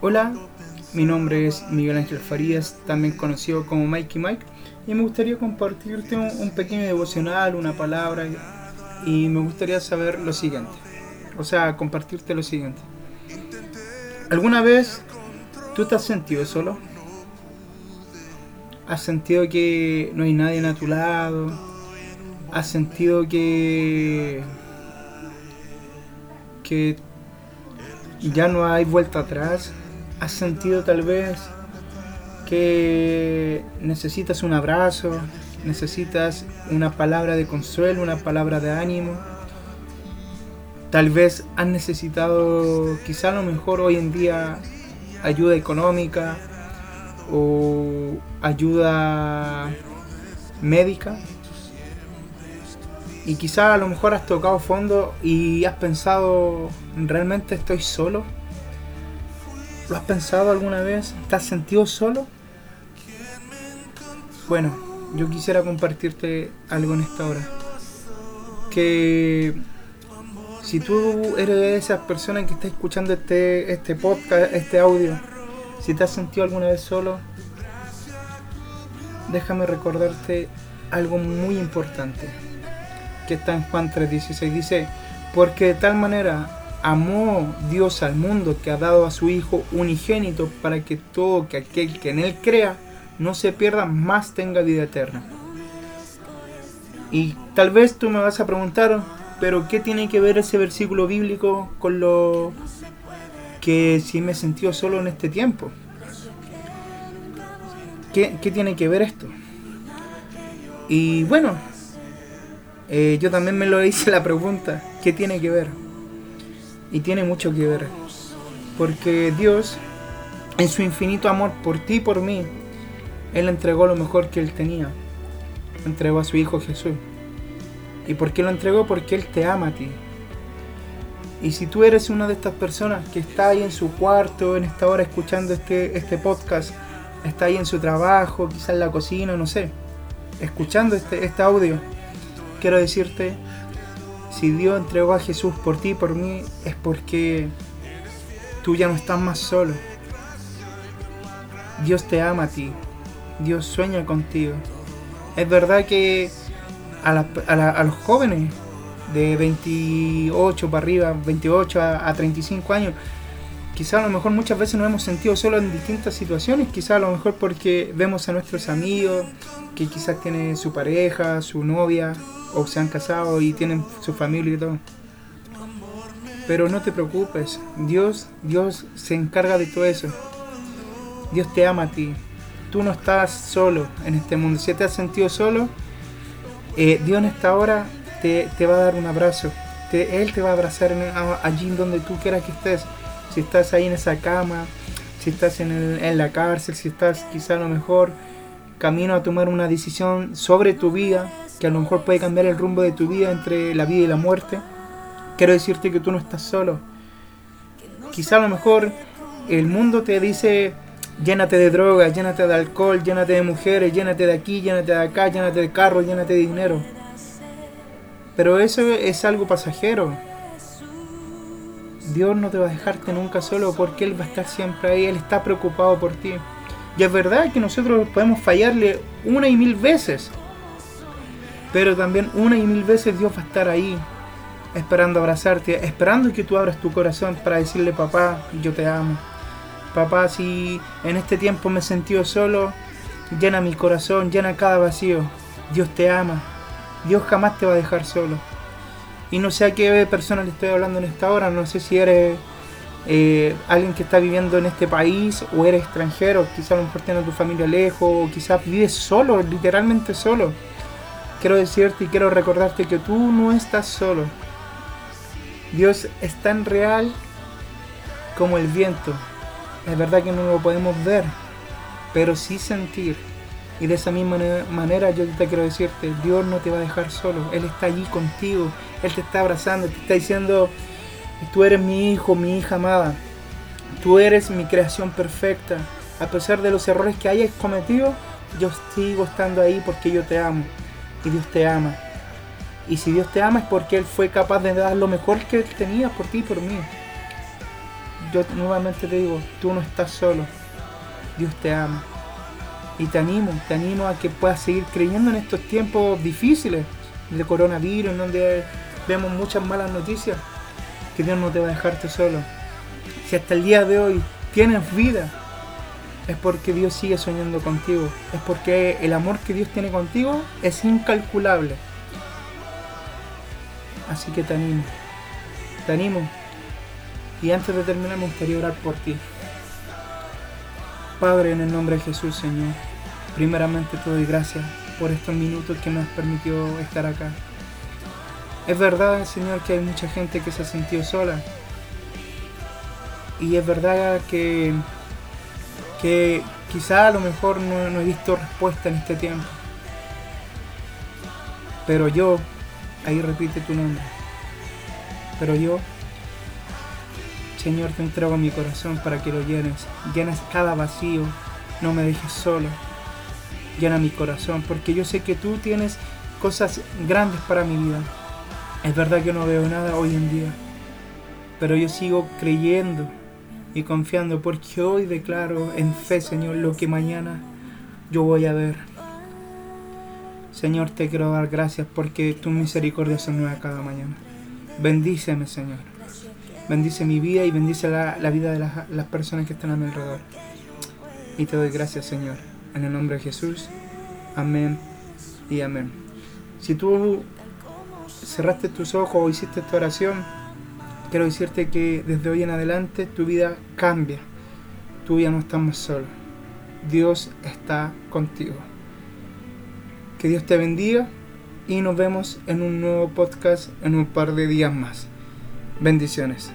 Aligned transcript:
Hola, 0.00 0.32
mi 0.92 1.04
nombre 1.04 1.48
es 1.48 1.64
Miguel 1.72 1.96
Ángel 1.96 2.20
Farías, 2.20 2.78
también 2.86 3.16
conocido 3.16 3.66
como 3.66 3.84
Mikey 3.84 4.22
Mike, 4.22 4.46
y 4.86 4.94
me 4.94 5.02
gustaría 5.02 5.36
compartirte 5.36 6.14
un, 6.14 6.50
pequeño 6.50 6.82
devocional, 6.82 7.56
una 7.56 7.72
palabra, 7.72 8.28
y 9.04 9.28
me 9.28 9.40
gustaría 9.40 9.80
saber 9.80 10.20
lo 10.20 10.32
siguiente, 10.32 10.70
o 11.36 11.42
sea, 11.42 11.76
compartirte 11.76 12.32
lo 12.32 12.44
siguiente. 12.44 12.80
¿Alguna 14.30 14.62
vez 14.62 15.02
tú 15.74 15.84
te 15.84 15.96
has 15.96 16.04
sentido 16.04 16.46
solo? 16.46 16.78
¿Has 18.86 19.02
sentido 19.02 19.48
que 19.48 20.12
no 20.14 20.22
hay 20.22 20.32
nadie 20.32 20.64
a 20.64 20.74
tu 20.74 20.86
lado? 20.86 21.50
¿Has 22.52 22.68
sentido 22.68 23.28
que 23.28 24.44
que 26.62 26.96
ya 28.20 28.46
no 28.46 28.64
hay 28.64 28.84
vuelta 28.84 29.18
atrás? 29.20 29.72
¿Has 30.20 30.32
sentido 30.32 30.82
tal 30.82 31.02
vez 31.02 31.38
que 32.44 33.64
necesitas 33.80 34.42
un 34.42 34.52
abrazo, 34.52 35.12
necesitas 35.64 36.44
una 36.72 36.90
palabra 36.90 37.36
de 37.36 37.46
consuelo, 37.46 38.02
una 38.02 38.16
palabra 38.16 38.58
de 38.58 38.72
ánimo? 38.72 39.16
Tal 40.90 41.10
vez 41.10 41.44
has 41.56 41.66
necesitado, 41.68 42.98
quizá 43.06 43.28
a 43.28 43.32
lo 43.32 43.42
mejor 43.44 43.80
hoy 43.80 43.94
en 43.94 44.10
día, 44.10 44.58
ayuda 45.22 45.54
económica 45.54 46.36
o 47.30 48.16
ayuda 48.42 49.70
médica. 50.60 51.16
Y 53.24 53.36
quizá 53.36 53.74
a 53.74 53.76
lo 53.76 53.88
mejor 53.88 54.14
has 54.14 54.26
tocado 54.26 54.58
fondo 54.58 55.14
y 55.22 55.64
has 55.64 55.74
pensado, 55.74 56.70
¿realmente 56.96 57.54
estoy 57.54 57.82
solo? 57.82 58.24
¿Lo 59.88 59.96
has 59.96 60.02
pensado 60.04 60.50
alguna 60.50 60.82
vez? 60.82 61.14
¿Te 61.28 61.36
has 61.36 61.44
sentido 61.44 61.86
solo? 61.86 62.26
Bueno, 64.48 64.76
yo 65.14 65.30
quisiera 65.30 65.62
compartirte 65.62 66.50
algo 66.68 66.94
en 66.94 67.02
esta 67.02 67.26
hora. 67.26 67.40
Que 68.70 69.54
si 70.62 70.80
tú 70.80 71.36
eres 71.38 71.56
de 71.56 71.76
esas 71.76 72.00
personas 72.00 72.44
que 72.44 72.52
está 72.52 72.68
escuchando 72.68 73.14
este, 73.14 73.72
este 73.72 73.94
podcast, 73.94 74.52
este 74.52 74.78
audio, 74.78 75.18
si 75.80 75.94
te 75.94 76.04
has 76.04 76.10
sentido 76.10 76.44
alguna 76.44 76.66
vez 76.66 76.82
solo, 76.82 77.18
déjame 79.32 79.64
recordarte 79.64 80.48
algo 80.90 81.16
muy 81.16 81.56
importante 81.58 82.28
que 83.26 83.34
está 83.34 83.54
en 83.54 83.62
Juan 83.64 83.90
3:16. 83.90 84.52
Dice, 84.52 84.88
porque 85.34 85.66
de 85.66 85.74
tal 85.74 85.94
manera 85.94 86.57
amó 86.90 87.54
Dios 87.70 88.02
al 88.02 88.14
mundo 88.14 88.56
que 88.62 88.70
ha 88.70 88.76
dado 88.76 89.04
a 89.04 89.10
su 89.10 89.28
Hijo 89.28 89.62
unigénito 89.72 90.48
para 90.62 90.84
que 90.84 90.96
todo 90.96 91.48
que 91.48 91.58
aquel 91.58 91.98
que 92.00 92.10
en 92.10 92.18
él 92.18 92.36
crea 92.42 92.76
no 93.18 93.34
se 93.34 93.52
pierda, 93.52 93.84
más 93.84 94.32
tenga 94.32 94.62
vida 94.62 94.84
eterna. 94.84 95.22
Y 97.10 97.34
tal 97.54 97.70
vez 97.70 97.98
tú 97.98 98.10
me 98.10 98.20
vas 98.20 98.38
a 98.40 98.46
preguntar, 98.46 99.02
pero 99.40 99.66
¿qué 99.68 99.80
tiene 99.80 100.08
que 100.08 100.20
ver 100.20 100.38
ese 100.38 100.56
versículo 100.56 101.06
bíblico 101.06 101.70
con 101.78 102.00
lo 102.00 102.52
que 103.60 104.00
si 104.04 104.20
me 104.20 104.32
he 104.32 104.34
sentido 104.34 104.72
solo 104.72 105.00
en 105.00 105.08
este 105.08 105.28
tiempo? 105.28 105.70
¿Qué, 108.12 108.38
tiene 108.52 108.76
que 108.76 108.88
ver 108.88 109.02
esto? 109.02 109.26
Y 110.88 111.24
bueno, 111.24 111.54
eh, 112.88 113.18
yo 113.20 113.30
también 113.30 113.58
me 113.58 113.66
lo 113.66 113.84
hice 113.84 114.10
la 114.10 114.22
pregunta, 114.22 114.82
¿qué 115.02 115.12
tiene 115.12 115.40
que 115.40 115.50
ver? 115.50 115.87
Y 116.92 117.00
tiene 117.00 117.24
mucho 117.24 117.52
que 117.52 117.66
ver. 117.66 117.86
Porque 118.76 119.32
Dios, 119.36 119.78
en 120.56 120.68
su 120.68 120.82
infinito 120.82 121.28
amor 121.28 121.52
por 121.62 121.78
ti 121.78 121.94
y 121.94 122.00
por 122.00 122.20
mí, 122.20 122.44
Él 123.34 123.48
entregó 123.48 123.86
lo 123.86 123.96
mejor 123.96 124.28
que 124.30 124.40
Él 124.40 124.52
tenía. 124.52 124.90
Entregó 125.84 126.20
a 126.20 126.24
su 126.24 126.36
Hijo 126.36 126.60
Jesús. 126.60 126.92
¿Y 128.06 128.14
por 128.14 128.32
qué 128.32 128.42
lo 128.42 128.50
entregó? 128.50 128.86
Porque 128.86 129.14
Él 129.14 129.26
te 129.26 129.44
ama 129.44 129.68
a 129.68 129.74
ti. 129.74 129.88
Y 131.42 131.52
si 131.52 131.66
tú 131.66 131.84
eres 131.84 132.10
una 132.10 132.26
de 132.26 132.32
estas 132.32 132.54
personas 132.54 133.08
que 133.10 133.20
está 133.20 133.50
ahí 133.50 133.62
en 133.62 133.70
su 133.70 133.92
cuarto, 133.92 134.56
en 134.56 134.64
esta 134.64 134.88
hora 134.88 135.04
escuchando 135.04 135.54
este, 135.54 135.96
este 135.96 136.18
podcast, 136.18 136.72
está 137.24 137.44
ahí 137.44 137.56
en 137.56 137.66
su 137.66 137.78
trabajo, 137.78 138.48
quizás 138.48 138.70
en 138.70 138.80
la 138.80 138.90
cocina, 138.90 139.36
no 139.36 139.46
sé, 139.46 139.70
escuchando 140.40 140.96
este, 140.96 141.24
este 141.24 141.42
audio, 141.42 141.80
quiero 142.60 142.76
decirte 142.78 143.36
si 144.38 144.52
Dios 144.52 144.78
entregó 144.78 145.14
a 145.14 145.18
Jesús 145.18 145.52
por 145.64 145.80
ti 145.80 145.90
y 145.90 145.94
por 145.94 146.14
mí, 146.14 146.42
es 146.64 146.74
porque 146.76 147.48
tú 148.62 148.76
ya 148.76 148.86
no 148.86 148.94
estás 148.94 149.18
más 149.18 149.38
solo. 149.38 149.74
Dios 151.84 152.04
te 152.04 152.20
ama 152.20 152.44
a 152.44 152.48
ti. 152.48 152.72
Dios 153.40 153.66
sueña 153.66 154.04
contigo. 154.04 154.54
Es 155.36 155.48
verdad 155.48 155.86
que 155.86 156.30
a, 157.04 157.82
los 157.82 157.94
jóvenes 157.96 158.52
de 159.12 159.36
28 159.36 160.70
para 160.70 160.82
arriba, 160.82 161.16
28 161.24 161.80
a, 161.82 162.12
35 162.12 162.72
años, 162.72 162.94
quizá 163.74 163.98
a 163.98 164.02
lo 164.02 164.10
mejor 164.10 164.32
muchas 164.32 164.58
veces 164.58 164.76
nos 164.76 164.86
hemos 164.86 165.02
sentido 165.02 165.34
solo 165.34 165.58
en 165.58 165.72
distintas 165.72 166.14
situaciones, 166.14 166.68
quizá 166.68 166.96
a 166.96 166.98
lo 167.00 167.10
mejor 167.10 167.34
porque 167.34 167.92
vemos 167.94 168.28
a 168.28 168.32
nuestros 168.32 168.68
amigos 168.68 169.26
que 169.74 169.86
quizás 169.86 170.20
tienen 170.20 170.56
su 170.56 170.72
pareja, 170.72 171.42
su 171.42 171.64
novia, 171.64 172.14
o 172.54 172.66
se 172.66 172.80
han 172.80 172.88
casado 172.88 173.40
y 173.40 173.52
tienen 173.52 173.84
su 174.00 174.14
familia 174.14 174.54
y 174.54 174.58
todo. 174.58 174.78
Pero 176.46 176.68
no 176.68 176.80
te 176.80 176.92
preocupes, 176.92 177.60
Dios, 177.76 178.26
Dios 178.42 178.86
se 178.94 179.14
encarga 179.14 179.58
de 179.58 179.66
todo 179.66 179.84
eso. 179.84 180.08
Dios 181.30 181.52
te 181.54 181.66
ama 181.66 181.82
a 181.82 181.90
ti. 181.90 182.14
Tú 182.70 182.82
no 182.82 182.92
estás 182.92 183.30
solo 183.30 183.86
en 184.06 184.14
este 184.14 184.36
mundo. 184.36 184.58
Si 184.58 184.72
te 184.72 184.84
has 184.84 184.94
sentido 184.94 185.28
solo, 185.28 185.68
eh, 186.76 187.00
Dios 187.04 187.18
en 187.18 187.26
esta 187.26 187.54
hora 187.54 187.86
te, 188.22 188.48
va 188.66 188.74
a 188.76 188.78
dar 188.78 188.94
un 188.94 189.06
abrazo. 189.06 189.52
él 189.92 190.32
te 190.32 190.40
va 190.40 190.50
a 190.50 190.52
abrazar 190.52 190.92
allí 191.42 191.68
donde 191.70 192.00
tú 192.00 192.16
quieras 192.16 192.42
que 192.42 192.52
estés. 192.52 192.84
Si 193.34 193.40
estás 193.40 193.74
ahí 193.74 193.86
en 193.86 193.92
esa 193.92 194.16
cama, 194.16 194.64
si 195.20 195.30
estás 195.30 195.60
en, 195.60 195.70
en 195.70 196.16
la 196.16 196.30
cárcel, 196.30 196.74
si 196.74 196.88
estás 196.88 197.24
quizá 197.32 197.54
a 197.54 197.58
lo 197.58 197.68
mejor 197.68 198.12
camino 198.78 199.14
a 199.14 199.22
tomar 199.22 199.48
una 199.48 199.68
decisión 199.68 200.34
sobre 200.34 200.72
tu 200.72 200.92
vida, 200.92 201.30
que 201.58 201.66
a 201.66 201.70
lo 201.70 201.80
mejor 201.80 202.02
puede 202.02 202.20
cambiar 202.20 202.46
el 202.46 202.56
rumbo 202.56 202.82
de 202.82 202.92
tu 202.92 203.08
vida 203.08 203.30
entre 203.30 203.74
la 203.74 203.84
vida 203.84 204.04
y 204.04 204.06
la 204.06 204.16
muerte, 204.16 204.60
quiero 205.36 205.52
decirte 205.52 205.90
que 205.90 206.00
tú 206.00 206.12
no 206.12 206.18
estás 206.18 206.42
solo. 206.42 206.78
Quizá 208.12 208.36
a 208.36 208.40
lo 208.40 208.48
mejor 208.48 208.92
el 209.48 209.66
mundo 209.66 210.02
te 210.02 210.20
dice, 210.20 210.74
llénate 211.24 211.56
de 211.56 211.70
drogas, 211.70 212.12
llénate 212.14 212.46
de 212.46 212.54
alcohol, 212.54 213.02
llénate 213.02 213.32
de 213.34 213.42
mujeres, 213.42 213.92
llénate 213.92 214.26
de 214.26 214.32
aquí, 214.32 214.60
llénate 214.60 214.92
de 214.92 214.98
acá, 214.98 215.28
llénate 215.28 215.60
de 215.60 215.72
carro, 215.72 216.02
llénate 216.02 216.34
de 216.34 216.40
dinero. 216.40 216.82
Pero 218.36 218.60
eso 218.60 218.82
es 218.92 219.24
algo 219.24 219.46
pasajero. 219.46 220.14
Dios 222.14 222.36
no 222.36 222.50
te 222.50 222.58
va 222.58 222.66
a 222.66 222.70
dejarte 222.70 223.12
nunca 223.12 223.42
solo 223.42 223.74
porque 223.74 224.04
Él 224.04 224.18
va 224.18 224.24
a 224.24 224.28
estar 224.28 224.46
siempre 224.46 224.90
ahí, 224.90 225.06
Él 225.06 225.16
está 225.16 225.42
preocupado 225.42 225.98
por 225.98 226.12
ti. 226.12 226.34
Y 226.96 227.02
es 227.02 227.12
verdad 227.12 227.52
que 227.52 227.60
nosotros 227.60 228.08
podemos 228.14 228.40
fallarle 228.40 229.00
una 229.24 229.48
y 229.48 229.56
mil 229.56 229.74
veces. 229.74 230.30
Pero 231.72 231.96
también 231.96 232.30
una 232.34 232.56
y 232.56 232.62
mil 232.62 232.84
veces 232.84 233.18
Dios 233.18 233.32
va 233.36 233.42
a 233.42 233.44
estar 233.44 233.68
ahí, 233.68 233.98
esperando 234.74 235.20
abrazarte, 235.20 235.84
esperando 235.84 236.32
que 236.32 236.44
tú 236.44 236.56
abras 236.56 236.80
tu 236.80 236.92
corazón 236.92 237.36
para 237.42 237.58
decirle, 237.58 237.92
papá, 237.92 238.38
yo 238.62 238.72
te 238.72 238.86
amo. 238.86 239.18
Papá, 239.94 240.28
si 240.28 240.80
en 241.04 241.16
este 241.16 241.36
tiempo 241.36 241.68
me 241.68 241.80
he 241.80 241.82
sentido 241.82 242.24
solo, 242.24 242.72
llena 243.38 243.60
mi 243.60 243.74
corazón, 243.74 244.30
llena 244.30 244.56
cada 244.56 244.78
vacío. 244.78 245.20
Dios 245.72 245.88
te 245.94 246.10
ama. 246.10 246.40
Dios 247.04 247.22
jamás 247.24 247.58
te 247.58 247.66
va 247.66 247.72
a 247.72 247.76
dejar 247.76 248.04
solo. 248.04 248.36
Y 249.30 249.38
no 249.38 249.50
sé 249.50 249.66
a 249.66 249.74
qué 249.74 250.06
persona 250.10 250.42
le 250.42 250.50
estoy 250.50 250.70
hablando 250.70 250.98
en 250.98 251.04
esta 251.04 251.30
hora, 251.30 251.50
no 251.50 251.66
sé 251.66 251.80
si 251.80 251.98
eres 251.98 252.38
eh, 253.06 253.54
alguien 253.68 253.92
que 253.92 254.02
está 254.02 254.18
viviendo 254.18 254.56
en 254.56 254.66
este 254.66 254.88
país 254.88 255.44
o 255.54 255.66
eres 255.66 255.82
extranjero, 255.82 256.46
quizás 256.56 256.72
a 256.72 256.76
lo 256.76 256.84
mejor 256.84 257.02
tienes 257.02 257.22
a 257.22 257.26
tu 257.26 257.32
familia 257.32 257.66
lejos, 257.66 258.08
o 258.10 258.30
quizás 258.32 258.64
vives 258.64 258.94
solo, 258.94 259.42
literalmente 259.42 260.14
solo 260.14 260.52
quiero 261.40 261.56
decirte 261.56 262.04
y 262.04 262.08
quiero 262.08 262.30
recordarte 262.30 262.86
que 262.86 262.98
tú 262.98 263.16
no 263.16 263.52
estás 263.52 263.86
solo. 263.86 264.24
Dios 265.72 266.08
es 266.20 266.34
tan 266.42 266.64
real 266.64 267.12
como 268.36 268.58
el 268.58 268.66
viento. 268.66 269.12
Es 269.86 269.96
verdad 269.96 270.22
que 270.22 270.32
no 270.32 270.42
lo 270.44 270.58
podemos 270.58 270.94
ver, 271.04 271.24
pero 272.12 272.36
sí 272.36 272.58
sentir. 272.58 273.16
Y 273.80 273.86
de 273.86 273.94
esa 273.94 274.10
misma 274.10 274.38
manera 274.70 275.10
yo 275.10 275.24
te 275.26 275.46
quiero 275.46 275.62
decirte, 275.62 276.12
Dios 276.24 276.44
no 276.44 276.56
te 276.56 276.70
va 276.70 276.78
a 276.78 276.80
dejar 276.80 277.10
solo. 277.10 277.52
Él 277.52 277.64
está 277.64 277.86
allí 277.86 278.02
contigo. 278.04 278.70
Él 279.02 279.14
te 279.14 279.20
está 279.20 279.40
abrazando, 279.40 279.86
te 279.86 279.96
está 279.96 280.14
diciendo, 280.14 280.68
tú 281.52 281.62
eres 281.62 281.80
mi 281.80 282.12
hijo, 282.12 282.34
mi 282.34 282.58
hija 282.58 282.74
amada. 282.74 283.14
Tú 284.02 284.18
eres 284.18 284.50
mi 284.50 284.64
creación 284.64 285.10
perfecta. 285.10 285.76
A 286.18 286.26
pesar 286.26 286.60
de 286.62 286.70
los 286.72 286.88
errores 286.88 287.16
que 287.16 287.28
hayas 287.28 287.50
cometido, 287.60 288.14
yo 288.58 288.70
sigo 288.94 289.24
estando 289.24 289.62
ahí 289.62 289.80
porque 289.84 290.10
yo 290.10 290.24
te 290.24 290.38
amo 290.38 290.64
y 291.24 291.30
Dios 291.30 291.46
te 291.50 291.66
ama. 291.66 291.94
Y 292.88 292.96
si 292.96 293.12
Dios 293.12 293.30
te 293.32 293.42
ama 293.42 293.60
es 293.60 293.66
porque 293.66 293.98
Él 293.98 294.04
fue 294.04 294.30
capaz 294.30 294.60
de 294.60 294.74
dar 294.74 294.96
lo 294.96 295.08
mejor 295.08 295.38
que 295.40 295.58
Él 295.58 295.64
tenía 295.76 296.08
por 296.08 296.26
ti 296.26 296.38
y 296.38 296.42
por 296.42 296.60
mí. 296.60 296.78
yo 298.32 298.42
nuevamente 298.56 299.06
te 299.06 299.16
digo, 299.16 299.40
tú 299.60 299.72
no 299.72 299.80
estás 299.80 300.10
solo. 300.10 300.44
Dios 301.36 301.54
te 301.56 301.72
ama. 301.72 302.02
Y 302.98 303.06
te 303.06 303.18
animo, 303.18 303.52
te 303.68 303.74
animo 303.74 304.06
a 304.06 304.18
que 304.18 304.28
puedas 304.28 304.60
seguir 304.60 304.84
creyendo 304.92 305.30
en 305.30 305.36
estos 305.36 305.60
tiempos 305.60 306.22
difíciles 306.22 306.84
de 307.30 307.44
coronavirus, 307.44 308.12
en 308.12 308.18
donde 308.18 308.64
vemos 309.06 309.30
muchas 309.32 309.64
malas 309.64 309.90
noticias, 309.92 310.36
que 311.16 311.22
Dios 311.22 311.38
no 311.38 311.50
te 311.50 311.60
va 311.60 311.66
a 311.66 311.70
dejarte 311.70 312.08
solo. 312.08 312.38
Si 313.28 313.36
hasta 313.36 313.54
el 313.54 313.64
día 313.64 313.84
de 313.84 313.98
hoy 313.98 314.22
tienes 314.52 314.94
vida, 314.94 315.30
es 316.28 316.36
porque 316.36 316.74
Dios 316.74 316.92
sigue 316.92 317.18
soñando 317.18 317.58
contigo. 317.60 318.08
Es 318.32 318.40
porque 318.46 318.98
el 319.00 319.14
amor 319.14 319.38
que 319.40 319.54
Dios 319.54 319.68
tiene 319.70 319.90
contigo 319.90 320.40
es 320.62 320.84
incalculable. 320.84 321.74
Así 324.10 324.30
que 324.32 324.42
te 324.42 324.54
animo. 324.54 324.84
Te 325.86 325.92
animo. 325.92 326.28
Y 327.40 327.50
antes 327.50 327.74
de 327.74 327.82
terminar 327.82 328.18
me 328.18 328.26
gustaría 328.26 328.58
orar 328.58 328.74
por 328.74 328.94
ti. 328.94 329.16
Padre, 331.18 331.52
en 331.52 331.62
el 331.62 331.72
nombre 331.72 331.96
de 331.96 332.02
Jesús, 332.02 332.36
Señor, 332.36 332.74
primeramente 333.34 333.96
te 333.96 334.10
doy 334.10 334.24
gracias 334.24 334.64
por 335.00 335.10
estos 335.10 335.34
minutos 335.34 335.78
que 335.78 335.90
me 335.90 336.00
has 336.00 336.08
permitido 336.08 336.78
estar 336.78 337.06
acá. 337.06 337.30
Es 338.66 338.78
verdad, 338.78 339.24
Señor, 339.24 339.60
que 339.60 339.72
hay 339.74 339.80
mucha 339.80 340.08
gente 340.08 340.40
que 340.40 340.52
se 340.52 340.62
ha 340.62 340.64
sentido 340.66 341.02
sola. 341.02 341.40
Y 343.40 343.56
es 343.56 343.66
verdad 343.66 344.20
que, 344.28 344.74
que 346.00 346.42
quizá 346.72 347.08
a 347.08 347.10
lo 347.10 347.20
mejor 347.20 347.60
no, 347.60 348.00
he 348.00 348.04
visto 348.04 348.36
respuesta 348.36 348.88
en 348.88 348.96
este 348.96 349.16
tiempo. 349.16 349.44
Pero 351.86 352.08
yo, 352.08 352.38
ahí 353.06 353.20
repite 353.20 353.60
tu 353.60 353.74
nombre. 353.74 354.02
Pero 355.38 355.54
yo 355.54 355.78
Señor, 357.58 357.90
te 357.90 358.04
entrego 358.04 358.36
mi 358.36 358.50
corazón 358.50 359.00
para 359.02 359.20
que 359.22 359.32
lo 359.32 359.42
llenes. 359.42 359.86
Llenas 360.14 360.40
cada 360.52 360.74
vacío. 360.74 361.22
No 361.80 361.92
me 361.92 362.02
dejes 362.02 362.32
solo. 362.32 362.68
Llena 363.80 363.98
mi 363.98 364.10
corazón 364.10 364.62
porque 364.66 364.94
yo 364.94 365.04
sé 365.04 365.20
que 365.20 365.34
tú 365.34 365.58
tienes 365.58 365.98
cosas 366.40 366.80
grandes 367.08 367.40
para 367.42 367.64
mi 367.64 367.76
vida. 367.76 367.98
Es 368.84 368.94
verdad 368.94 369.22
que 369.22 369.32
no 369.32 369.44
veo 369.44 369.68
nada 369.68 369.96
hoy 369.96 370.14
en 370.14 370.30
día. 370.30 370.52
Pero 371.58 371.74
yo 371.74 371.88
sigo 371.88 372.28
creyendo 372.38 373.10
y 373.78 373.84
confiando 373.84 374.42
porque 374.42 374.82
hoy 374.82 375.06
declaro 375.06 375.72
en 375.76 375.94
fe, 375.94 376.20
Señor, 376.20 376.56
lo 376.56 376.76
que 376.76 376.88
mañana 376.88 377.40
yo 378.10 378.24
voy 378.24 378.44
a 378.46 378.52
ver. 378.52 378.74
Señor, 380.50 380.90
te 380.90 381.08
quiero 381.08 381.30
dar 381.30 381.46
gracias 381.46 381.86
porque 381.94 382.34
tu 382.34 382.50
misericordia 382.50 383.20
se 383.20 383.30
nueva 383.30 383.60
cada 383.60 383.80
mañana. 383.80 384.16
Bendíceme, 384.82 385.46
Señor. 385.46 385.78
Bendice 386.68 387.04
mi 387.04 387.20
vida 387.20 387.44
y 387.44 387.52
bendice 387.52 387.88
la, 387.88 388.30
vida 388.30 388.52
de 388.52 388.58
las, 388.58 388.90
las 388.90 389.06
personas 389.06 389.46
que 389.46 389.52
están 389.52 389.70
a 389.70 389.76
mi 389.76 389.86
alrededor. 389.86 390.18
Y 391.38 391.46
te 391.46 391.56
doy 391.56 391.70
gracias, 391.70 392.04
Señor. 392.04 392.36
En 392.74 392.84
el 392.84 392.92
nombre 392.92 393.18
de 393.18 393.22
Jesús. 393.22 393.68
Amén 394.34 394.76
y 395.48 395.60
amén. 395.60 395.92
Si 396.60 396.74
tú 396.74 397.22
cerraste 398.08 398.68
tus 398.68 398.96
ojos 398.96 399.22
o 399.22 399.28
hiciste 399.28 399.60
esta 399.60 399.76
oración, 399.76 400.24
quiero 401.10 401.24
decirte 401.24 401.68
que 401.68 402.02
desde 402.06 402.30
hoy 402.30 402.42
en 402.42 402.50
adelante 402.50 403.06
tu 403.06 403.24
vida 403.24 403.56
cambia. 403.76 404.18
Tú 405.06 405.20
ya 405.20 405.30
no 405.30 405.38
estás 405.38 405.60
más 405.60 405.76
solo. 405.76 406.06
Dios 406.90 407.30
está 407.44 407.92
contigo. 408.10 408.56
Que 410.18 410.28
Dios 410.28 410.44
te 410.44 410.56
bendiga 410.56 411.08
y 411.66 411.80
nos 411.80 411.96
vemos 411.96 412.40
en 412.46 412.62
un 412.62 412.80
nuevo 412.80 413.08
podcast 413.10 413.70
en 413.82 413.94
un 413.94 414.06
par 414.06 414.34
de 414.34 414.46
días 414.46 414.72
más. 414.72 415.06
Bendiciones. 415.80 416.52